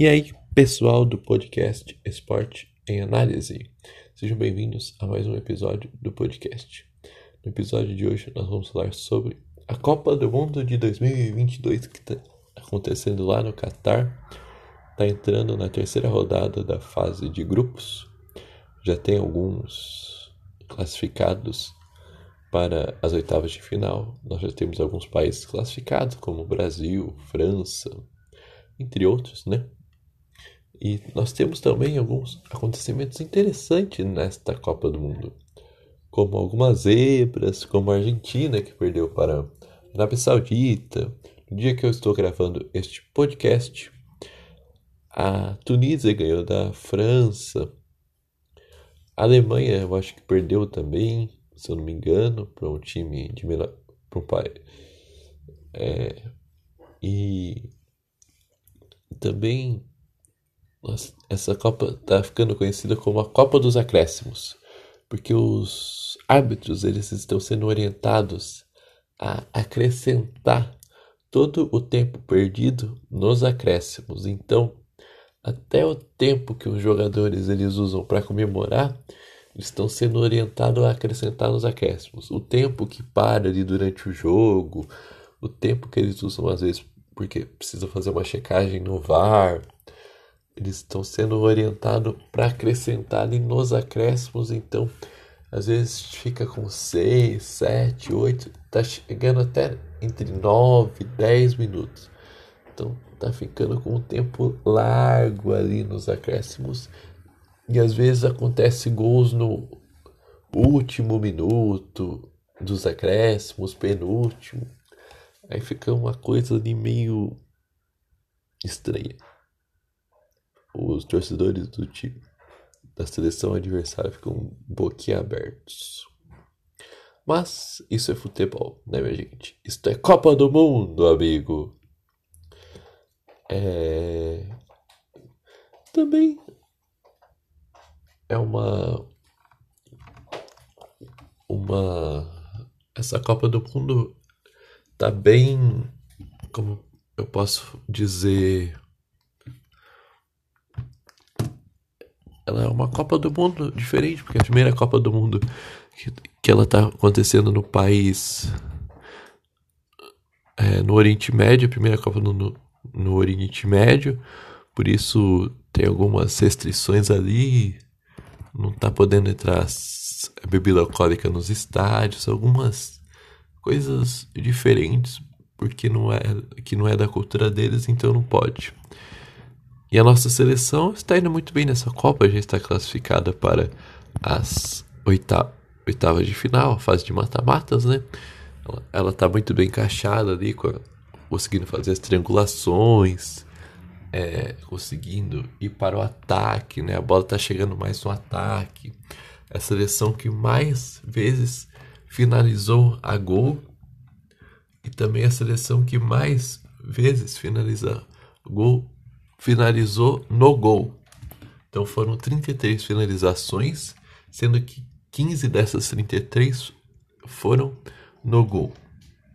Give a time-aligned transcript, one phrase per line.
[0.00, 3.70] E aí, pessoal do podcast Esporte em Análise,
[4.14, 6.86] sejam bem-vindos a mais um episódio do podcast.
[7.44, 9.36] No episódio de hoje, nós vamos falar sobre
[9.68, 12.16] a Copa do Mundo de 2022 que está
[12.56, 14.26] acontecendo lá no Catar.
[14.92, 18.10] Está entrando na terceira rodada da fase de grupos.
[18.82, 20.34] Já tem alguns
[20.66, 21.74] classificados
[22.50, 24.18] para as oitavas de final.
[24.24, 27.90] Nós já temos alguns países classificados, como Brasil, França,
[28.78, 29.68] entre outros, né?
[30.80, 35.34] E nós temos também alguns acontecimentos interessantes nesta Copa do Mundo,
[36.10, 39.46] como algumas zebras, como a Argentina que perdeu para a
[39.94, 41.14] Arábia Saudita.
[41.50, 43.92] No dia que eu estou gravando este podcast,
[45.10, 47.70] a Tunísia ganhou da França.
[49.14, 53.28] A Alemanha, eu acho que perdeu também, se eu não me engano, para um time
[53.34, 53.76] de menor,
[54.08, 54.54] para um pai.
[55.74, 56.22] É,
[57.02, 57.68] e
[59.18, 59.84] também
[61.28, 64.56] essa Copa está ficando conhecida como a Copa dos Acréscimos,
[65.08, 68.64] porque os árbitros eles estão sendo orientados
[69.18, 70.74] a acrescentar
[71.30, 74.26] todo o tempo perdido nos acréscimos.
[74.26, 74.72] Então,
[75.42, 78.98] até o tempo que os jogadores eles usam para comemorar,
[79.54, 82.30] eles estão sendo orientados a acrescentar nos acréscimos.
[82.30, 84.88] O tempo que para ali durante o jogo,
[85.40, 86.84] o tempo que eles usam às vezes
[87.14, 89.60] porque precisa fazer uma checagem no VAR
[90.56, 94.90] eles estão sendo orientados para acrescentar ali nos acréscimos, então
[95.50, 102.10] às vezes fica com 6, 7, 8, tá chegando até entre 9 e 10 minutos.
[102.72, 106.88] Então tá ficando com um tempo largo ali nos acréscimos
[107.68, 109.68] e às vezes acontece gols no
[110.54, 114.66] último minuto dos acréscimos, penúltimo.
[115.48, 117.36] Aí fica uma coisa ali meio
[118.64, 119.16] estranha
[120.74, 122.20] os torcedores do time
[122.96, 126.06] da seleção adversária ficam boquiabertos.
[127.26, 129.60] Mas isso é futebol, né, minha gente?
[129.64, 131.78] Isso é Copa do Mundo, amigo.
[133.50, 134.46] É...
[135.92, 136.38] Também
[138.28, 139.04] é uma
[141.48, 142.30] uma
[142.94, 144.16] essa Copa do Mundo
[144.96, 145.90] tá bem
[146.52, 146.84] como
[147.16, 148.79] eu posso dizer
[152.50, 155.40] ela é uma Copa do Mundo diferente, porque é a primeira Copa do Mundo
[155.96, 156.12] que,
[156.42, 158.52] que ela tá acontecendo no país
[160.56, 162.56] é, no Oriente Médio, a primeira Copa no, no,
[162.92, 164.20] no Oriente Médio,
[164.74, 167.78] por isso tem algumas restrições ali,
[168.54, 169.66] não tá podendo entrar
[170.48, 173.00] bebida alcoólica nos estádios, algumas
[173.62, 175.20] coisas diferentes,
[175.56, 176.20] porque não é
[176.64, 178.72] que não é da cultura deles, então não pode.
[179.92, 183.68] E a nossa seleção está indo muito bem nessa Copa, já está classificada para
[184.22, 185.52] as oita
[185.84, 188.00] oitavas de final, a fase de mata-matas, né?
[188.92, 190.54] Ela está muito bem encaixada ali,
[191.28, 193.44] conseguindo fazer as triangulações,
[194.12, 196.96] é, conseguindo ir para o ataque, né?
[196.96, 198.92] A bola está chegando mais no ataque.
[199.50, 201.66] É a seleção que mais vezes
[202.06, 203.60] finalizou a gol
[204.84, 208.04] e também a seleção que mais vezes finaliza
[208.46, 208.88] gol
[209.40, 210.94] finalizou no gol.
[211.68, 213.94] Então foram 33 finalizações,
[214.30, 216.72] sendo que 15 dessas 33
[217.26, 217.76] foram
[218.22, 218.72] no gol.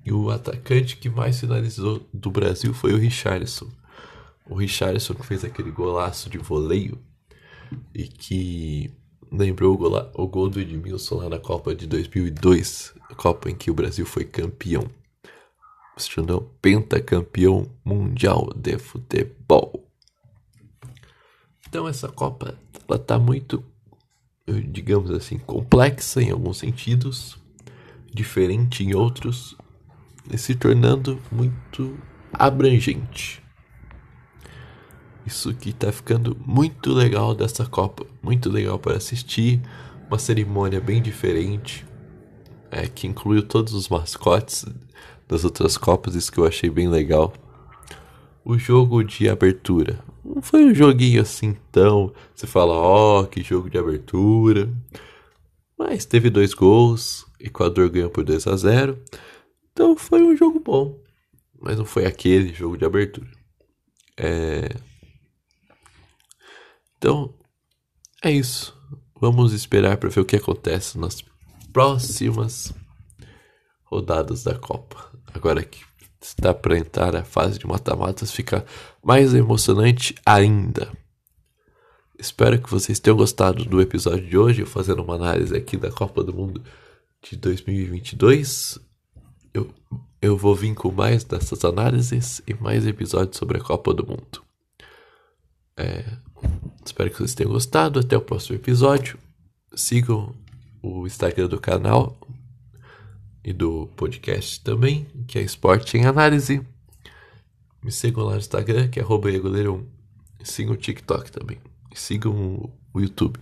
[0.06, 3.68] E o atacante que mais finalizou do Brasil foi o Richarlison.
[4.48, 7.00] O Richarlison que fez aquele golaço de voleio
[7.94, 8.94] e que
[9.32, 13.56] lembrou o, gola, o gol do Edmilson lá na Copa de 2002, a Copa em
[13.56, 14.88] que o Brasil foi campeão.
[15.98, 19.85] Se tornou pentacampeão mundial de futebol.
[21.76, 23.62] Então essa Copa ela tá muito,
[24.48, 27.38] digamos assim, complexa em alguns sentidos,
[28.14, 29.58] diferente em outros,
[30.32, 31.98] e se tornando muito
[32.32, 33.44] abrangente.
[35.26, 39.62] Isso que tá ficando muito legal dessa Copa, muito legal para assistir,
[40.08, 41.86] uma cerimônia bem diferente,
[42.72, 44.66] é, que incluiu todos os mascotes
[45.28, 47.34] das outras Copas, isso que eu achei bem legal.
[48.46, 52.12] O jogo de abertura, não foi um joguinho assim tão.
[52.34, 54.74] Você fala, ó, oh, que jogo de abertura.
[55.78, 58.98] Mas teve dois gols, Equador ganhou por 2 a 0
[59.72, 61.00] Então foi um jogo bom.
[61.62, 63.30] Mas não foi aquele jogo de abertura.
[64.18, 64.70] É...
[66.98, 67.34] Então,
[68.24, 68.76] é isso.
[69.20, 71.24] Vamos esperar para ver o que acontece nas
[71.72, 72.74] próximas
[73.84, 75.12] rodadas da Copa.
[75.34, 75.84] Agora que
[76.26, 78.66] está para entrar a fase de mata-matas, fica
[79.04, 80.92] mais emocionante ainda.
[82.18, 86.24] Espero que vocês tenham gostado do episódio de hoje, fazendo uma análise aqui da Copa
[86.24, 86.64] do Mundo
[87.22, 88.80] de 2022.
[89.54, 89.70] Eu,
[90.22, 94.44] eu vou vir com mais dessas análises e mais episódios sobre a Copa do Mundo.
[95.78, 96.06] É,
[96.86, 98.00] espero que vocês tenham gostado.
[98.00, 99.20] Até o próximo episódio.
[99.76, 100.34] Sigam
[100.82, 102.18] o Instagram do canal
[103.46, 106.66] e do podcast também, que é Esporte em Análise.
[107.84, 109.84] Me sigam lá no Instagram, que é goleiro1.
[110.44, 111.60] Sigam o TikTok também.
[111.94, 113.40] Sigam o YouTube,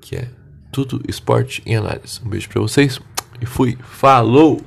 [0.00, 0.30] que é
[0.72, 2.20] tudo esporte em análise.
[2.24, 2.98] Um beijo para vocês
[3.40, 3.76] e fui.
[3.82, 4.64] Falou!